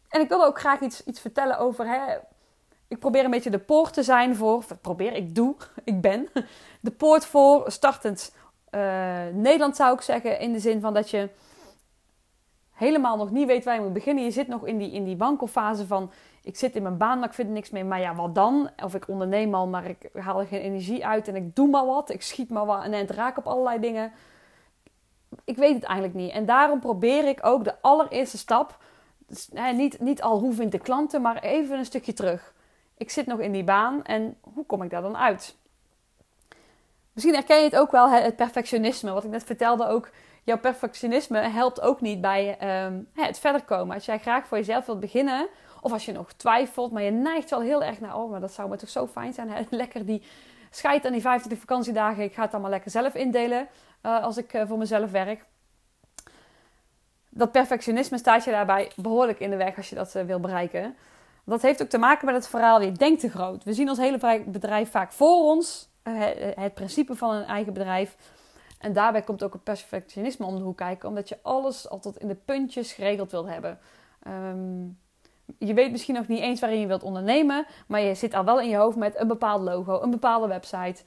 En 0.09 0.21
ik 0.21 0.29
wil 0.29 0.45
ook 0.45 0.59
graag 0.59 0.79
iets, 0.79 1.03
iets 1.03 1.19
vertellen 1.19 1.57
over. 1.57 1.87
Hè, 1.87 2.17
ik 2.87 2.99
probeer 2.99 3.23
een 3.23 3.31
beetje 3.31 3.49
de 3.49 3.59
poort 3.59 3.93
te 3.93 4.03
zijn 4.03 4.35
voor. 4.35 4.63
Probeer, 4.81 5.13
ik 5.13 5.35
doe, 5.35 5.55
ik 5.83 6.01
ben. 6.01 6.29
De 6.81 6.91
poort 6.91 7.25
voor 7.25 7.71
startend 7.71 8.35
uh, 8.71 8.81
Nederland 9.33 9.75
zou 9.75 9.93
ik 9.93 10.01
zeggen. 10.01 10.39
In 10.39 10.53
de 10.53 10.59
zin 10.59 10.81
van 10.81 10.93
dat 10.93 11.09
je 11.09 11.29
helemaal 12.71 13.17
nog 13.17 13.31
niet 13.31 13.47
weet 13.47 13.63
waar 13.63 13.75
je 13.75 13.81
moet 13.81 13.93
beginnen. 13.93 14.23
Je 14.23 14.31
zit 14.31 14.47
nog 14.47 14.65
in 14.65 14.77
die, 14.77 14.91
in 14.91 15.03
die 15.03 15.17
wankelfase 15.17 15.87
van... 15.87 16.11
ik 16.43 16.57
zit 16.57 16.75
in 16.75 16.81
mijn 16.81 16.97
baan, 16.97 17.19
maar 17.19 17.27
ik 17.27 17.33
vind 17.33 17.49
niks 17.49 17.69
mee. 17.69 17.83
Maar 17.83 17.99
ja, 17.99 18.15
wat 18.15 18.35
dan? 18.35 18.69
Of 18.83 18.95
ik 18.95 19.07
onderneem 19.07 19.53
al, 19.55 19.67
maar 19.67 19.85
ik 19.85 20.09
haal 20.13 20.39
er 20.39 20.47
geen 20.47 20.61
energie 20.61 21.05
uit... 21.05 21.27
en 21.27 21.35
ik 21.35 21.55
doe 21.55 21.67
maar 21.67 21.85
wat, 21.85 22.09
ik 22.09 22.21
schiet 22.21 22.49
maar 22.49 22.65
wat... 22.65 22.83
en 22.83 22.91
het 22.91 23.09
raak 23.09 23.37
op 23.37 23.47
allerlei 23.47 23.79
dingen. 23.79 24.11
Ik 25.43 25.57
weet 25.57 25.73
het 25.73 25.83
eigenlijk 25.83 26.15
niet. 26.15 26.31
En 26.31 26.45
daarom 26.45 26.79
probeer 26.79 27.27
ik 27.27 27.39
ook 27.45 27.63
de 27.63 27.81
allereerste 27.81 28.37
stap... 28.37 28.77
Niet, 29.73 29.99
niet 29.99 30.21
al 30.21 30.39
hoe 30.39 30.53
vind 30.53 30.73
ik 30.73 30.81
klanten, 30.81 31.21
maar 31.21 31.43
even 31.43 31.77
een 31.77 31.85
stukje 31.85 32.13
terug. 32.13 32.53
Ik 32.97 33.09
zit 33.09 33.25
nog 33.25 33.39
in 33.39 33.51
die 33.51 33.63
baan 33.63 34.03
en 34.03 34.37
hoe 34.41 34.65
kom 34.65 34.83
ik 34.83 34.89
daar 34.89 35.01
dan 35.01 35.17
uit? 35.17 35.55
Misschien 37.13 37.33
herken 37.33 37.57
je 37.57 37.63
het 37.63 37.75
ook 37.75 37.91
wel, 37.91 38.09
het 38.09 38.35
perfectionisme. 38.35 39.11
Wat 39.11 39.23
ik 39.23 39.29
net 39.29 39.43
vertelde 39.43 39.87
ook 39.87 40.09
jouw 40.43 40.59
perfectionisme 40.59 41.39
helpt 41.39 41.81
ook 41.81 42.01
niet 42.01 42.21
bij 42.21 42.57
um, 42.85 43.07
het 43.13 43.39
verder 43.39 43.63
komen. 43.63 43.95
Als 43.95 44.05
jij 44.05 44.19
graag 44.19 44.47
voor 44.47 44.57
jezelf 44.57 44.85
wilt 44.85 44.99
beginnen, 44.99 45.47
of 45.81 45.91
als 45.91 46.05
je 46.05 46.11
nog 46.11 46.33
twijfelt, 46.33 46.91
maar 46.91 47.03
je 47.03 47.11
neigt 47.11 47.49
wel 47.49 47.61
heel 47.61 47.83
erg 47.83 47.99
naar, 47.99 48.17
oh, 48.17 48.31
maar 48.31 48.39
dat 48.39 48.51
zou 48.51 48.69
me 48.69 48.77
toch 48.77 48.89
zo 48.89 49.07
fijn 49.07 49.33
zijn. 49.33 49.49
Hè? 49.49 49.61
Lekker 49.77 50.05
die 50.05 50.23
scheid 50.69 51.05
aan 51.05 51.11
die 51.11 51.21
25 51.21 51.59
vakantiedagen. 51.67 52.23
Ik 52.23 52.33
ga 52.33 52.41
het 52.41 52.51
allemaal 52.51 52.71
lekker 52.71 52.91
zelf 52.91 53.13
indelen 53.13 53.67
uh, 54.03 54.23
als 54.23 54.37
ik 54.37 54.53
uh, 54.53 54.67
voor 54.67 54.77
mezelf 54.77 55.11
werk. 55.11 55.45
Dat 57.29 57.51
perfectionisme 57.51 58.17
staat 58.17 58.43
je 58.43 58.51
daarbij 58.51 58.91
behoorlijk 58.95 59.39
in 59.39 59.49
de 59.49 59.55
weg 59.55 59.77
als 59.77 59.89
je 59.89 59.95
dat 59.95 60.15
uh, 60.15 60.23
wil 60.23 60.39
bereiken. 60.39 60.95
Dat 61.43 61.61
heeft 61.61 61.81
ook 61.81 61.89
te 61.89 61.97
maken 61.97 62.25
met 62.25 62.35
het 62.35 62.47
verhaal, 62.47 62.81
je 62.81 62.91
denkt 62.91 63.19
te 63.19 63.29
groot. 63.29 63.63
We 63.63 63.73
zien 63.73 63.89
ons 63.89 63.97
hele 63.97 64.43
bedrijf 64.45 64.91
vaak 64.91 65.11
voor 65.11 65.43
ons. 65.43 65.89
het 66.55 66.73
principe 66.73 67.15
van 67.15 67.35
een 67.35 67.43
eigen 67.43 67.73
bedrijf 67.73 68.15
en 68.79 68.93
daarbij 68.93 69.21
komt 69.21 69.43
ook 69.43 69.53
het 69.53 69.63
perfectionisme 69.63 70.45
om 70.45 70.55
de 70.55 70.61
hoek 70.61 70.77
kijken, 70.77 71.09
omdat 71.09 71.29
je 71.29 71.39
alles 71.41 71.89
altijd 71.89 72.17
in 72.17 72.27
de 72.27 72.35
puntjes 72.35 72.91
geregeld 72.91 73.31
wilt 73.31 73.47
hebben. 73.47 73.79
Ehm, 74.23 74.83
je 75.57 75.73
weet 75.73 75.91
misschien 75.91 76.15
nog 76.15 76.27
niet 76.27 76.39
eens 76.39 76.59
waarin 76.59 76.79
je 76.79 76.87
wilt 76.87 77.03
ondernemen, 77.03 77.65
maar 77.87 78.01
je 78.01 78.15
zit 78.15 78.33
al 78.33 78.45
wel 78.45 78.59
in 78.59 78.69
je 78.69 78.75
hoofd 78.75 78.97
met 78.97 79.19
een 79.19 79.27
bepaald 79.27 79.61
logo, 79.61 80.01
een 80.01 80.09
bepaalde 80.09 80.47
website. 80.47 81.03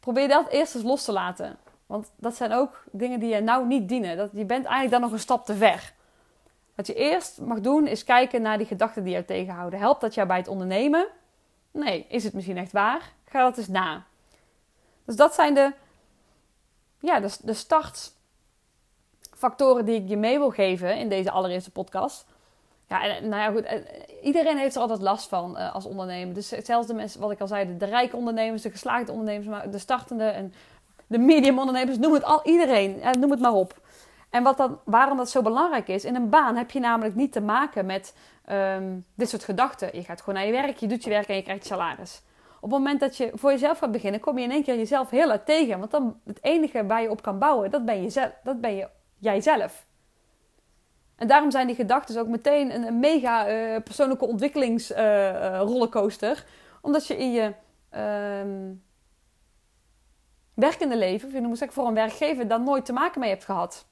Probeer 0.00 0.28
dat 0.28 0.48
eerst 0.48 0.74
eens 0.74 0.84
los 0.84 1.04
te 1.04 1.12
laten. 1.12 1.58
Want 1.92 2.10
dat 2.16 2.34
zijn 2.34 2.52
ook 2.52 2.84
dingen 2.90 3.20
die 3.20 3.34
je 3.34 3.40
nou 3.40 3.66
niet 3.66 3.88
dienen. 3.88 4.16
Dat, 4.16 4.30
je 4.32 4.44
bent 4.44 4.64
eigenlijk 4.64 4.90
dan 4.90 5.00
nog 5.00 5.12
een 5.12 5.18
stap 5.18 5.44
te 5.44 5.54
ver. 5.54 5.92
Wat 6.74 6.86
je 6.86 6.94
eerst 6.94 7.40
mag 7.40 7.60
doen 7.60 7.86
is 7.86 8.04
kijken 8.04 8.42
naar 8.42 8.58
die 8.58 8.66
gedachten 8.66 9.02
die 9.02 9.12
jou 9.12 9.24
tegenhouden. 9.24 9.78
Helpt 9.78 10.00
dat 10.00 10.14
jou 10.14 10.28
bij 10.28 10.36
het 10.36 10.48
ondernemen? 10.48 11.06
Nee. 11.70 12.06
Is 12.08 12.24
het 12.24 12.32
misschien 12.32 12.56
echt 12.56 12.72
waar? 12.72 13.12
Ga 13.24 13.42
dat 13.42 13.58
eens 13.58 13.68
na. 13.68 14.04
Dus 15.04 15.16
dat 15.16 15.34
zijn 15.34 15.54
de 15.54 15.72
ja, 16.98 17.20
de, 17.20 17.36
de 17.42 17.54
start 17.54 18.12
factoren 19.34 19.84
die 19.84 20.02
ik 20.02 20.08
je 20.08 20.16
mee 20.16 20.38
wil 20.38 20.50
geven 20.50 20.96
in 20.96 21.08
deze 21.08 21.30
allereerste 21.30 21.70
podcast. 21.70 22.26
Ja, 22.88 23.04
en, 23.04 23.28
nou 23.28 23.42
ja, 23.42 23.50
goed. 23.50 23.84
Iedereen 24.22 24.58
heeft 24.58 24.74
er 24.74 24.80
altijd 24.80 25.00
last 25.00 25.28
van 25.28 25.58
uh, 25.58 25.74
als 25.74 25.84
ondernemer. 25.84 26.34
Dus 26.34 26.48
zelfs 26.48 26.86
de 26.86 26.94
mensen, 26.94 27.20
wat 27.20 27.30
ik 27.30 27.40
al 27.40 27.46
zei, 27.46 27.76
de, 27.76 27.84
rijke 27.84 28.16
ondernemers, 28.16 28.62
de 28.62 28.70
geslaagde 28.70 29.12
ondernemers, 29.12 29.46
maar 29.46 29.70
de 29.70 29.78
startende 29.78 30.24
en 30.24 30.54
de 31.12 31.18
medium 31.18 31.58
ondernemers, 31.58 31.98
noem 31.98 32.12
het 32.12 32.24
al 32.24 32.40
iedereen. 32.44 33.00
noem 33.20 33.30
het 33.30 33.40
maar 33.40 33.52
op. 33.52 33.80
En 34.30 34.42
wat 34.42 34.56
dan, 34.56 34.78
waarom 34.84 35.16
dat 35.16 35.30
zo 35.30 35.42
belangrijk 35.42 35.88
is, 35.88 36.04
in 36.04 36.14
een 36.14 36.28
baan 36.28 36.56
heb 36.56 36.70
je 36.70 36.80
namelijk 36.80 37.14
niet 37.14 37.32
te 37.32 37.40
maken 37.40 37.86
met 37.86 38.14
um, 38.50 39.04
dit 39.14 39.28
soort 39.28 39.44
gedachten. 39.44 39.90
Je 39.92 40.04
gaat 40.04 40.20
gewoon 40.20 40.34
naar 40.34 40.46
je 40.46 40.52
werk, 40.52 40.76
je 40.76 40.86
doet 40.86 41.04
je 41.04 41.10
werk 41.10 41.28
en 41.28 41.36
je 41.36 41.42
krijgt 41.42 41.66
salaris. 41.66 42.22
Op 42.60 42.70
het 42.70 42.78
moment 42.78 43.00
dat 43.00 43.16
je 43.16 43.30
voor 43.34 43.50
jezelf 43.50 43.78
gaat 43.78 43.92
beginnen, 43.92 44.20
kom 44.20 44.38
je 44.38 44.44
in 44.44 44.50
één 44.50 44.62
keer 44.62 44.76
jezelf 44.76 45.10
heel 45.10 45.32
erg 45.32 45.42
tegen. 45.44 45.78
Want 45.78 45.90
dan 45.90 46.20
het 46.24 46.38
enige 46.42 46.86
waar 46.86 47.02
je 47.02 47.10
op 47.10 47.22
kan 47.22 47.38
bouwen, 47.38 47.70
dat 47.70 47.84
ben, 47.84 48.02
je 48.02 48.10
zelf, 48.10 48.32
dat 48.42 48.60
ben 48.60 48.76
je, 48.76 48.88
jijzelf. 49.18 49.86
En 51.16 51.28
daarom 51.28 51.50
zijn 51.50 51.66
die 51.66 51.76
gedachten 51.76 52.20
ook 52.20 52.26
meteen 52.26 52.74
een, 52.74 52.98
mega 52.98 53.50
uh, 53.50 53.76
persoonlijke 53.82 54.26
ontwikkelingsrollercoaster. 54.26 56.36
Uh, 56.36 56.42
omdat 56.80 57.06
je 57.06 57.16
in 57.16 57.32
je 57.32 57.52
uh, 57.94 58.44
werkende 60.54 60.96
leven, 60.96 61.28
of 61.28 61.34
je 61.34 61.40
moet 61.40 61.58
zeggen 61.58 61.76
voor 61.76 61.86
een 61.86 61.94
werkgever, 61.94 62.48
daar 62.48 62.60
nooit 62.60 62.84
te 62.84 62.92
maken 62.92 63.20
mee 63.20 63.30
hebt 63.30 63.44
gehad. 63.44 63.86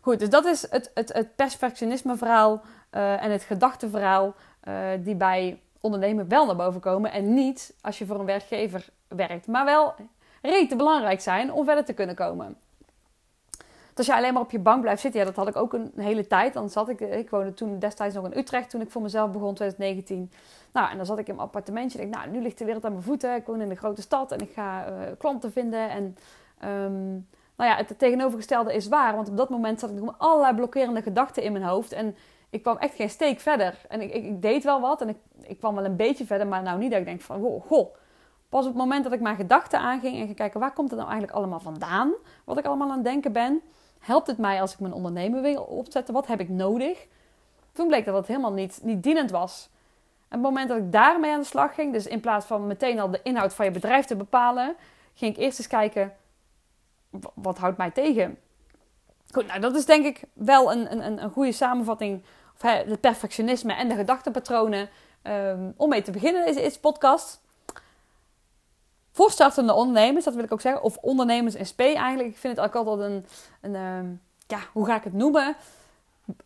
Goed, 0.00 0.18
dus 0.18 0.30
dat 0.30 0.44
is 0.44 0.70
het, 0.70 0.90
het, 0.94 1.12
het 1.12 1.36
perfectionisme 1.36 2.16
verhaal 2.16 2.62
uh, 2.92 3.22
en 3.22 3.30
het 3.30 3.42
gedachtenverhaal 3.42 4.34
uh, 4.68 4.88
die 4.98 5.14
bij 5.14 5.60
ondernemen 5.80 6.28
wel 6.28 6.46
naar 6.46 6.56
boven 6.56 6.80
komen. 6.80 7.12
En 7.12 7.34
niet 7.34 7.74
als 7.80 7.98
je 7.98 8.06
voor 8.06 8.18
een 8.18 8.26
werkgever 8.26 8.88
werkt. 9.08 9.46
Maar 9.46 9.64
wel 9.64 9.94
rete 10.42 10.76
belangrijk 10.76 11.20
zijn 11.20 11.52
om 11.52 11.64
verder 11.64 11.84
te 11.84 11.92
kunnen 11.92 12.14
komen. 12.14 12.56
Dus 13.94 14.06
als 14.06 14.06
je 14.06 14.22
alleen 14.22 14.32
maar 14.32 14.42
op 14.42 14.50
je 14.50 14.58
bank 14.58 14.80
blijft 14.80 15.00
zitten, 15.00 15.20
ja, 15.20 15.26
dat 15.26 15.36
had 15.36 15.48
ik 15.48 15.56
ook 15.56 15.72
een 15.72 15.92
hele 15.96 16.26
tijd. 16.26 16.52
Dan 16.52 16.70
zat 16.70 16.88
ik, 16.88 17.00
ik 17.00 17.30
woonde 17.30 17.54
toen 17.54 17.78
destijds 17.78 18.14
nog 18.14 18.24
in 18.24 18.38
Utrecht 18.38 18.70
toen 18.70 18.80
ik 18.80 18.90
voor 18.90 19.02
mezelf 19.02 19.30
begon, 19.30 19.54
2019. 19.54 20.30
Nou, 20.76 20.90
en 20.90 20.96
dan 20.96 21.06
zat 21.06 21.18
ik 21.18 21.28
in 21.28 21.34
mijn 21.34 21.46
appartementje. 21.46 21.98
En 21.98 22.04
ik 22.04 22.14
nou, 22.14 22.30
nu 22.30 22.42
ligt 22.42 22.58
de 22.58 22.64
wereld 22.64 22.84
aan 22.84 22.92
mijn 22.92 23.04
voeten. 23.04 23.34
Ik 23.34 23.46
woon 23.46 23.60
in 23.60 23.70
een 23.70 23.76
grote 23.76 24.02
stad 24.02 24.32
en 24.32 24.40
ik 24.40 24.50
ga 24.52 24.88
uh, 24.88 24.98
klanten 25.18 25.52
vinden. 25.52 25.90
En 25.90 26.16
um, 26.64 27.26
nou 27.56 27.70
ja, 27.70 27.76
het 27.76 27.98
tegenovergestelde 27.98 28.74
is 28.74 28.88
waar. 28.88 29.14
Want 29.14 29.28
op 29.28 29.36
dat 29.36 29.48
moment 29.48 29.80
zat 29.80 29.90
ik 29.90 30.02
met 30.02 30.14
allerlei 30.18 30.54
blokkerende 30.54 31.02
gedachten 31.02 31.42
in 31.42 31.52
mijn 31.52 31.64
hoofd. 31.64 31.92
En 31.92 32.16
ik 32.50 32.62
kwam 32.62 32.76
echt 32.76 32.94
geen 32.94 33.10
steek 33.10 33.40
verder. 33.40 33.84
En 33.88 34.00
ik, 34.00 34.12
ik, 34.12 34.42
deed 34.42 34.64
wel 34.64 34.80
wat 34.80 35.00
en 35.00 35.08
ik, 35.08 35.16
ik, 35.42 35.58
kwam 35.58 35.74
wel 35.74 35.84
een 35.84 35.96
beetje 35.96 36.26
verder. 36.26 36.46
Maar 36.46 36.62
nou 36.62 36.78
niet 36.78 36.90
dat 36.90 37.00
ik 37.00 37.06
denk 37.06 37.20
van, 37.20 37.40
goh, 37.40 37.62
goh. 37.66 37.94
Pas 38.48 38.66
op 38.66 38.72
het 38.72 38.82
moment 38.82 39.04
dat 39.04 39.12
ik 39.12 39.20
mijn 39.20 39.36
gedachten 39.36 39.78
aanging 39.78 40.16
en 40.16 40.24
ging 40.24 40.36
kijken... 40.36 40.60
waar 40.60 40.72
komt 40.72 40.90
het 40.90 40.98
nou 40.98 41.10
eigenlijk 41.10 41.38
allemaal 41.38 41.60
vandaan? 41.60 42.12
Wat 42.44 42.58
ik 42.58 42.64
allemaal 42.64 42.88
aan 42.88 42.94
het 42.96 43.04
denken 43.04 43.32
ben. 43.32 43.60
Helpt 43.98 44.26
het 44.26 44.38
mij 44.38 44.60
als 44.60 44.72
ik 44.72 44.80
mijn 44.80 44.92
ondernemer 44.92 45.42
wil 45.42 45.62
opzetten? 45.62 46.14
Wat 46.14 46.26
heb 46.26 46.40
ik 46.40 46.48
nodig? 46.48 47.06
Toen 47.72 47.86
bleek 47.86 48.04
dat 48.04 48.16
het 48.16 48.26
helemaal 48.26 48.52
niet, 48.52 48.80
niet 48.82 49.02
dienend 49.02 49.30
was. 49.30 49.68
En 50.28 50.38
op 50.38 50.44
het 50.44 50.54
moment 50.54 50.68
dat 50.68 50.78
ik 50.78 50.92
daarmee 50.92 51.32
aan 51.32 51.40
de 51.40 51.46
slag 51.46 51.74
ging... 51.74 51.92
dus 51.92 52.06
in 52.06 52.20
plaats 52.20 52.46
van 52.46 52.66
meteen 52.66 53.00
al 53.00 53.10
de 53.10 53.20
inhoud 53.22 53.54
van 53.54 53.64
je 53.64 53.70
bedrijf 53.70 54.04
te 54.04 54.16
bepalen... 54.16 54.76
ging 55.14 55.34
ik 55.34 55.42
eerst 55.42 55.58
eens 55.58 55.68
kijken 55.68 56.12
wat 57.34 57.58
houdt 57.58 57.76
mij 57.76 57.90
tegen? 57.90 58.38
Goed, 59.30 59.46
nou 59.46 59.60
dat 59.60 59.76
is 59.76 59.86
denk 59.86 60.04
ik 60.04 60.22
wel 60.32 60.72
een, 60.72 60.92
een, 61.06 61.22
een 61.22 61.30
goede 61.30 61.52
samenvatting. 61.52 62.24
Of 62.54 62.62
het 62.62 63.00
perfectionisme 63.00 63.72
en 63.72 63.88
de 63.88 63.94
gedachtenpatronen. 63.94 64.88
Um, 65.22 65.74
om 65.76 65.88
mee 65.88 66.02
te 66.02 66.10
beginnen 66.10 66.54
deze, 66.54 66.80
podcast. 66.80 67.40
Voor 69.12 69.30
startende 69.30 69.72
ondernemers, 69.72 70.24
dat 70.24 70.34
wil 70.34 70.44
ik 70.44 70.52
ook 70.52 70.60
zeggen. 70.60 70.82
Of 70.82 70.96
ondernemers 70.96 71.54
in 71.54 71.66
SP 71.70 71.80
eigenlijk. 71.80 72.28
Ik 72.28 72.36
vind 72.36 72.56
het 72.56 72.66
ook 72.66 72.74
altijd 72.74 73.10
een... 73.10 73.26
een 73.60 73.74
um, 73.74 74.20
ja, 74.46 74.58
hoe 74.72 74.86
ga 74.86 74.96
ik 74.96 75.04
het 75.04 75.12
noemen? 75.12 75.56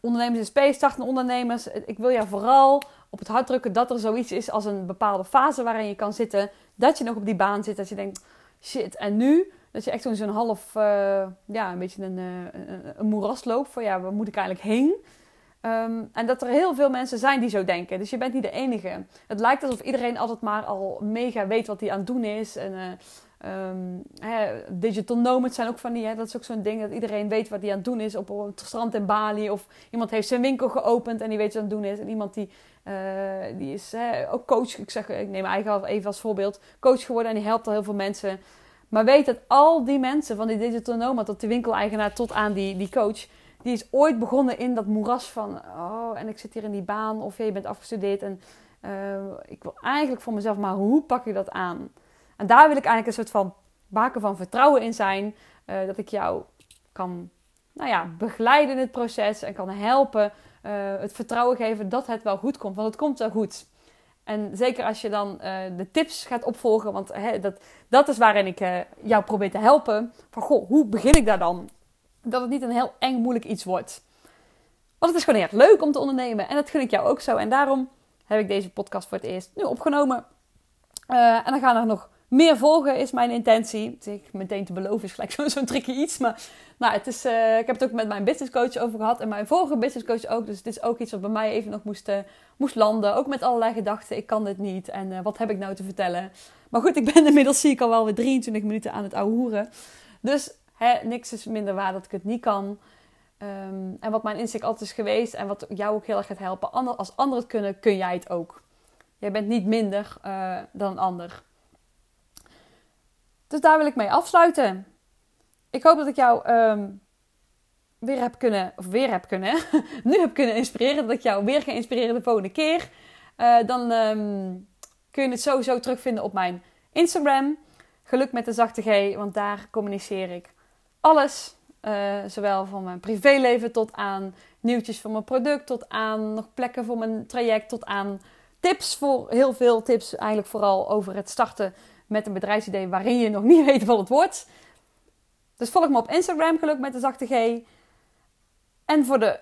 Ondernemers 0.00 0.38
in 0.38 0.44
SP, 0.50 0.58
startende 0.74 1.06
ondernemers. 1.06 1.66
Ik 1.66 1.98
wil 1.98 2.10
jou 2.10 2.28
vooral 2.28 2.82
op 3.10 3.18
het 3.18 3.28
hart 3.28 3.46
drukken 3.46 3.72
dat 3.72 3.90
er 3.90 3.98
zoiets 3.98 4.32
is 4.32 4.50
als 4.50 4.64
een 4.64 4.86
bepaalde 4.86 5.24
fase 5.24 5.62
waarin 5.62 5.88
je 5.88 5.94
kan 5.94 6.12
zitten. 6.12 6.50
Dat 6.74 6.98
je 6.98 7.04
nog 7.04 7.16
op 7.16 7.24
die 7.24 7.34
baan 7.34 7.64
zit. 7.64 7.76
Dat 7.76 7.88
je 7.88 7.94
denkt, 7.94 8.24
shit, 8.62 8.96
en 8.96 9.16
nu? 9.16 9.52
Dat 9.70 9.84
je 9.84 9.90
echt 9.90 10.06
zo'n 10.12 10.28
half, 10.28 10.74
uh, 10.76 10.82
ja, 11.44 11.72
een 11.72 11.78
beetje 11.78 12.04
een, 12.04 12.18
uh, 12.18 12.24
een, 12.52 12.92
een, 12.96 13.06
moeras 13.06 13.44
loopt. 13.44 13.70
Van 13.70 13.82
ja, 13.82 14.00
waar 14.00 14.12
moet 14.12 14.28
ik 14.28 14.36
eigenlijk 14.36 14.66
heen? 14.66 14.94
Um, 15.62 16.10
en 16.12 16.26
dat 16.26 16.42
er 16.42 16.48
heel 16.48 16.74
veel 16.74 16.90
mensen 16.90 17.18
zijn 17.18 17.40
die 17.40 17.48
zo 17.48 17.64
denken. 17.64 17.98
Dus 17.98 18.10
je 18.10 18.18
bent 18.18 18.34
niet 18.34 18.42
de 18.42 18.50
enige. 18.50 19.04
Het 19.26 19.40
lijkt 19.40 19.62
alsof 19.62 19.80
iedereen 19.80 20.18
altijd 20.18 20.40
maar 20.40 20.64
al 20.64 20.98
mega 21.02 21.46
weet 21.46 21.66
wat 21.66 21.80
hij 21.80 21.90
aan 21.90 21.98
het 21.98 22.06
doen 22.06 22.24
is. 22.24 22.56
En 22.56 22.72
uh, 22.72 22.82
um, 23.46 24.02
hè, 24.18 24.62
digital 24.68 25.16
nomads 25.16 25.54
zijn 25.54 25.68
ook 25.68 25.78
van 25.78 25.92
die, 25.92 26.06
hè, 26.06 26.14
dat 26.14 26.26
is 26.26 26.36
ook 26.36 26.44
zo'n 26.44 26.62
ding 26.62 26.80
dat 26.80 26.90
iedereen 26.90 27.28
weet 27.28 27.48
wat 27.48 27.60
hij 27.60 27.70
aan 27.70 27.76
het 27.76 27.84
doen 27.84 28.00
is 28.00 28.16
op 28.16 28.28
het 28.28 28.60
strand 28.60 28.94
in 28.94 29.06
Bali. 29.06 29.50
Of 29.50 29.66
iemand 29.90 30.10
heeft 30.10 30.28
zijn 30.28 30.40
winkel 30.40 30.68
geopend 30.68 31.20
en 31.20 31.28
die 31.28 31.38
weet 31.38 31.54
wat 31.54 31.62
aan 31.62 31.68
het 31.68 31.78
doen 31.78 31.84
is. 31.84 31.98
En 31.98 32.08
iemand 32.08 32.34
die, 32.34 32.50
die 33.56 33.72
is 33.72 33.92
hè, 33.92 34.32
ook 34.32 34.46
coach. 34.46 34.78
Ik, 34.78 34.90
zeg, 34.90 35.08
ik 35.08 35.28
neem 35.28 35.44
eigen 35.44 35.84
even 35.84 36.06
als 36.06 36.20
voorbeeld. 36.20 36.60
Coach 36.80 37.04
geworden 37.04 37.32
en 37.32 37.38
die 37.38 37.46
helpt 37.46 37.66
al 37.66 37.72
heel 37.72 37.82
veel 37.82 37.94
mensen. 37.94 38.40
Maar 38.88 39.04
weet 39.04 39.26
dat 39.26 39.38
al 39.46 39.84
die 39.84 39.98
mensen, 39.98 40.36
van 40.36 40.46
die 40.46 40.58
digital 40.58 40.96
nomad 40.96 41.26
tot 41.26 41.40
de 41.40 41.46
winkeleigenaar 41.46 42.14
tot 42.14 42.32
aan 42.32 42.52
die, 42.52 42.76
die 42.76 42.88
coach, 42.88 43.26
die 43.62 43.72
is 43.72 43.88
ooit 43.90 44.18
begonnen 44.18 44.58
in 44.58 44.74
dat 44.74 44.86
moeras 44.86 45.30
van, 45.30 45.60
oh, 45.76 46.10
en 46.14 46.28
ik 46.28 46.38
zit 46.38 46.54
hier 46.54 46.64
in 46.64 46.70
die 46.70 46.82
baan, 46.82 47.22
of 47.22 47.38
je 47.38 47.52
bent 47.52 47.66
afgestudeerd 47.66 48.22
en 48.22 48.40
uh, 48.84 48.90
ik 49.46 49.62
wil 49.62 49.74
eigenlijk 49.80 50.22
voor 50.22 50.32
mezelf, 50.32 50.56
maar 50.56 50.74
hoe 50.74 51.02
pak 51.02 51.24
je 51.24 51.32
dat 51.32 51.50
aan? 51.50 51.90
En 52.40 52.46
daar 52.46 52.68
wil 52.68 52.76
ik 52.76 52.84
eigenlijk 52.84 53.06
een 53.06 53.24
soort 53.24 53.30
van 53.30 53.54
baken 53.86 54.20
van 54.20 54.36
vertrouwen 54.36 54.82
in 54.82 54.94
zijn, 54.94 55.34
uh, 55.66 55.86
dat 55.86 55.98
ik 55.98 56.08
jou 56.08 56.42
kan 56.92 57.30
nou 57.72 57.88
ja, 57.88 58.06
begeleiden 58.18 58.74
in 58.74 58.80
het 58.80 58.90
proces 58.90 59.42
en 59.42 59.54
kan 59.54 59.68
helpen, 59.68 60.32
uh, 60.66 60.72
het 61.00 61.12
vertrouwen 61.12 61.56
geven 61.56 61.88
dat 61.88 62.06
het 62.06 62.22
wel 62.22 62.36
goed 62.36 62.58
komt, 62.58 62.76
want 62.76 62.88
het 62.88 62.96
komt 62.96 63.18
wel 63.18 63.30
goed. 63.30 63.66
En 64.24 64.56
zeker 64.56 64.84
als 64.84 65.00
je 65.00 65.08
dan 65.08 65.32
uh, 65.32 65.58
de 65.76 65.90
tips 65.90 66.24
gaat 66.24 66.44
opvolgen, 66.44 66.92
want 66.92 67.12
hè, 67.12 67.40
dat, 67.40 67.60
dat 67.88 68.08
is 68.08 68.18
waarin 68.18 68.46
ik 68.46 68.58
jou 69.02 69.24
probeer 69.24 69.50
te 69.50 69.58
helpen. 69.58 70.12
Van 70.30 70.42
goh, 70.42 70.68
hoe 70.68 70.86
begin 70.86 71.12
ik 71.12 71.26
daar 71.26 71.38
dan? 71.38 71.68
Dat 72.22 72.40
het 72.40 72.50
niet 72.50 72.62
een 72.62 72.70
heel 72.70 72.92
eng, 72.98 73.20
moeilijk 73.20 73.44
iets 73.44 73.64
wordt. 73.64 74.04
Want 74.98 75.12
het 75.12 75.20
is 75.20 75.24
gewoon 75.24 75.40
heel 75.40 75.58
leuk 75.58 75.82
om 75.82 75.92
te 75.92 75.98
ondernemen. 75.98 76.48
En 76.48 76.54
dat 76.54 76.70
gun 76.70 76.80
ik 76.80 76.90
jou 76.90 77.08
ook 77.08 77.20
zo. 77.20 77.36
En 77.36 77.48
daarom 77.48 77.88
heb 78.24 78.40
ik 78.40 78.48
deze 78.48 78.70
podcast 78.70 79.08
voor 79.08 79.18
het 79.18 79.26
eerst 79.26 79.50
nu 79.54 79.62
opgenomen. 79.62 80.24
En 81.06 81.42
dan 81.44 81.60
gaan 81.60 81.76
er 81.76 81.86
nog 81.86 82.08
meer 82.30 82.56
volgen 82.56 82.96
is 82.96 83.10
mijn 83.10 83.30
intentie. 83.30 83.98
Ik 84.04 84.32
meteen 84.32 84.64
te 84.64 84.72
beloven 84.72 85.04
is 85.04 85.12
gelijk 85.12 85.32
zo'n 85.36 85.50
zo 85.50 85.64
tricky 85.64 85.90
iets. 85.90 86.18
Maar 86.18 86.40
nou, 86.76 86.92
het 86.92 87.06
is, 87.06 87.26
uh, 87.26 87.58
ik 87.58 87.66
heb 87.66 87.80
het 87.80 87.84
ook 87.84 87.94
met 87.94 88.08
mijn 88.08 88.24
business 88.24 88.52
coach 88.52 88.76
over 88.76 88.98
gehad. 88.98 89.20
En 89.20 89.28
mijn 89.28 89.46
vorige 89.46 89.76
business 89.76 90.06
coach 90.06 90.26
ook. 90.26 90.46
Dus 90.46 90.56
het 90.56 90.66
is 90.66 90.82
ook 90.82 90.98
iets 90.98 91.10
wat 91.10 91.20
bij 91.20 91.30
mij 91.30 91.50
even 91.50 91.70
nog 91.70 91.84
moest, 91.84 92.08
uh, 92.08 92.18
moest 92.56 92.74
landen. 92.74 93.14
Ook 93.14 93.26
met 93.26 93.42
allerlei 93.42 93.72
gedachten. 93.72 94.16
Ik 94.16 94.26
kan 94.26 94.44
dit 94.44 94.58
niet. 94.58 94.88
En 94.88 95.10
uh, 95.10 95.20
wat 95.22 95.38
heb 95.38 95.50
ik 95.50 95.58
nou 95.58 95.74
te 95.74 95.82
vertellen? 95.82 96.32
Maar 96.68 96.80
goed, 96.80 96.96
ik 96.96 97.14
ben 97.14 97.26
inmiddels 97.30 97.60
zie 97.60 97.70
ik 97.70 97.80
al 97.80 97.88
wel 97.88 98.04
weer 98.04 98.14
23 98.14 98.62
minuten 98.62 98.92
aan 98.92 99.02
het 99.02 99.14
ouwehoeren. 99.14 99.68
Dus 100.20 100.54
hè, 100.74 101.06
niks 101.06 101.32
is 101.32 101.44
minder 101.44 101.74
waar 101.74 101.92
dat 101.92 102.04
ik 102.04 102.10
het 102.10 102.24
niet 102.24 102.40
kan. 102.40 102.78
Um, 103.42 103.96
en 104.00 104.10
wat 104.10 104.22
mijn 104.22 104.38
inzicht 104.38 104.64
altijd 104.64 104.90
is 104.90 104.94
geweest. 104.94 105.34
En 105.34 105.46
wat 105.46 105.66
jou 105.68 105.94
ook 105.94 106.06
heel 106.06 106.16
erg 106.16 106.26
gaat 106.26 106.38
helpen. 106.38 106.72
Als 106.72 107.16
anderen 107.16 107.42
het 107.42 107.52
kunnen, 107.52 107.80
kun 107.80 107.96
jij 107.96 108.14
het 108.14 108.30
ook. 108.30 108.62
Jij 109.18 109.30
bent 109.30 109.48
niet 109.48 109.66
minder 109.66 110.16
dan 110.72 110.90
een 110.90 110.98
ander. 110.98 111.42
Dus 113.50 113.60
daar 113.60 113.78
wil 113.78 113.86
ik 113.86 113.94
mee 113.94 114.12
afsluiten. 114.12 114.86
Ik 115.70 115.82
hoop 115.82 115.96
dat 115.96 116.06
ik 116.06 116.16
jou 116.16 116.50
um, 116.52 117.00
weer 117.98 118.20
heb 118.20 118.38
kunnen, 118.38 118.72
of 118.76 118.86
weer 118.86 119.10
heb 119.10 119.28
kunnen, 119.28 119.58
nu 120.04 120.18
heb 120.18 120.34
kunnen 120.34 120.54
inspireren. 120.54 121.06
Dat 121.06 121.16
ik 121.16 121.22
jou 121.22 121.44
weer 121.44 121.62
ga 121.62 121.72
inspireren 121.72 122.14
de 122.14 122.22
volgende 122.22 122.50
keer. 122.50 122.88
Uh, 123.36 123.56
dan 123.66 123.90
um, 123.90 124.68
kun 125.10 125.24
je 125.24 125.30
het 125.30 125.40
sowieso 125.40 125.80
terugvinden 125.80 126.24
op 126.24 126.32
mijn 126.32 126.62
Instagram. 126.92 127.58
Geluk 128.02 128.32
met 128.32 128.44
de 128.44 128.52
zachte 128.52 128.82
G, 128.82 129.16
want 129.16 129.34
daar 129.34 129.68
communiceer 129.70 130.30
ik 130.30 130.48
alles. 131.00 131.54
Uh, 131.82 132.18
zowel 132.26 132.66
van 132.66 132.84
mijn 132.84 133.00
privéleven 133.00 133.72
tot 133.72 133.92
aan 133.92 134.34
nieuwtjes 134.60 135.00
van 135.00 135.12
mijn 135.12 135.24
product, 135.24 135.66
tot 135.66 135.88
aan 135.88 136.34
nog 136.34 136.48
plekken 136.54 136.84
voor 136.84 136.98
mijn 136.98 137.26
traject, 137.26 137.68
tot 137.68 137.84
aan 137.84 138.20
tips 138.60 138.96
voor 138.96 139.30
heel 139.30 139.52
veel 139.52 139.82
tips. 139.82 140.16
Eigenlijk 140.16 140.48
vooral 140.48 140.90
over 140.90 141.14
het 141.14 141.30
starten 141.30 141.74
met 142.10 142.26
een 142.26 142.32
bedrijfsidee 142.32 142.88
waarin 142.88 143.18
je 143.18 143.28
nog 143.28 143.42
niet 143.42 143.64
weet 143.70 143.84
wat 143.84 143.98
het 143.98 144.08
wordt. 144.08 144.48
Dus 145.56 145.70
volg 145.70 145.88
me 145.88 145.98
op 145.98 146.10
Instagram, 146.10 146.58
geluk 146.58 146.78
met 146.78 146.92
de 146.92 146.98
zachte 146.98 147.26
G. 147.26 147.60
En 148.84 149.04
voor 149.04 149.18
de 149.18 149.40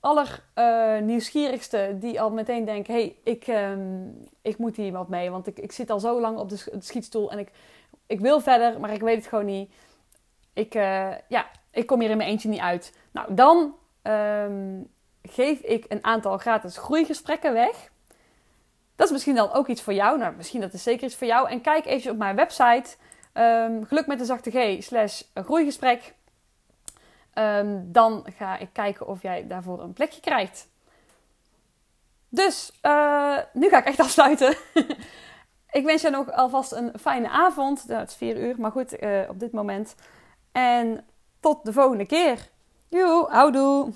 aller 0.00 0.42
uh, 0.54 0.98
nieuwsgierigste 1.00 1.96
die 1.98 2.20
al 2.20 2.30
meteen 2.30 2.64
denken: 2.64 2.94
hey, 2.94 3.16
ik, 3.24 3.46
um, 3.46 4.24
ik 4.42 4.58
moet 4.58 4.76
hier 4.76 4.92
wat 4.92 5.08
mee. 5.08 5.30
Want 5.30 5.46
ik, 5.46 5.58
ik 5.58 5.72
zit 5.72 5.90
al 5.90 6.00
zo 6.00 6.20
lang 6.20 6.38
op 6.38 6.48
de, 6.48 6.76
schietstoel 6.78 7.30
en 7.30 7.38
ik, 7.38 7.50
ik 8.06 8.20
wil 8.20 8.40
verder, 8.40 8.80
maar 8.80 8.92
ik 8.92 9.00
weet 9.00 9.16
het 9.16 9.26
gewoon 9.26 9.44
niet. 9.44 9.72
Ik, 10.52 10.74
uh, 10.74 11.12
ja, 11.28 11.46
ik 11.70 11.86
kom 11.86 12.00
hier 12.00 12.10
in 12.10 12.16
mijn 12.16 12.28
eentje 12.28 12.48
niet 12.48 12.60
uit. 12.60 12.98
Nou, 13.12 13.34
dan 13.34 13.74
um, 14.02 14.90
geef 15.22 15.60
ik 15.60 15.84
een 15.88 16.04
aantal 16.04 16.38
gratis 16.38 16.78
groeigesprekken 16.78 17.52
weg. 17.52 17.90
Dat 18.96 19.06
is 19.06 19.12
misschien 19.12 19.34
dan 19.34 19.52
ook 19.52 19.66
iets 19.66 19.82
voor 19.82 19.92
jou. 19.92 20.18
Nou, 20.18 20.34
misschien 20.36 20.60
dat 20.60 20.72
is 20.72 20.82
zeker 20.82 21.06
iets 21.06 21.16
voor 21.16 21.26
jou. 21.26 21.48
En 21.48 21.60
kijk 21.60 21.86
even 21.86 22.10
op 22.10 22.16
mijn 22.16 22.36
website. 22.36 22.96
Um, 23.34 23.84
geluk 23.84 24.06
met 24.06 24.18
de 24.18 24.24
zachte 24.24 24.50
G 24.50 24.82
slash 24.82 25.22
groeigesprek. 25.34 26.14
ehm, 27.32 27.80
dan 27.84 28.26
ga 28.36 28.58
ik 28.58 28.68
kijken 28.72 29.06
of 29.06 29.22
jij 29.22 29.46
daarvoor 29.46 29.82
een 29.82 29.92
plekje 29.92 30.20
krijgt. 30.20 30.68
Dus 32.28 32.72
uh, 32.82 33.38
nu 33.52 33.68
ga 33.68 33.78
ik 33.78 33.84
echt 33.84 34.00
afsluiten. 34.06 34.56
ik 35.70 35.84
wens 35.84 36.02
je 36.02 36.10
nog 36.10 36.32
alvast 36.32 36.72
een 36.72 36.92
fijne 37.00 37.28
avond. 37.28 37.84
het 37.88 38.10
is 38.10 38.16
vier 38.16 38.36
uur, 38.36 38.54
maar 38.58 38.70
goed, 38.70 39.02
uh, 39.02 39.20
op 39.28 39.40
dit 39.40 39.52
moment. 39.52 39.94
En 40.52 41.06
tot 41.40 41.64
de 41.64 41.72
volgende 41.72 42.06
keer. 42.06 42.48
Joe, 42.88 43.30
houdoe. 43.30 43.92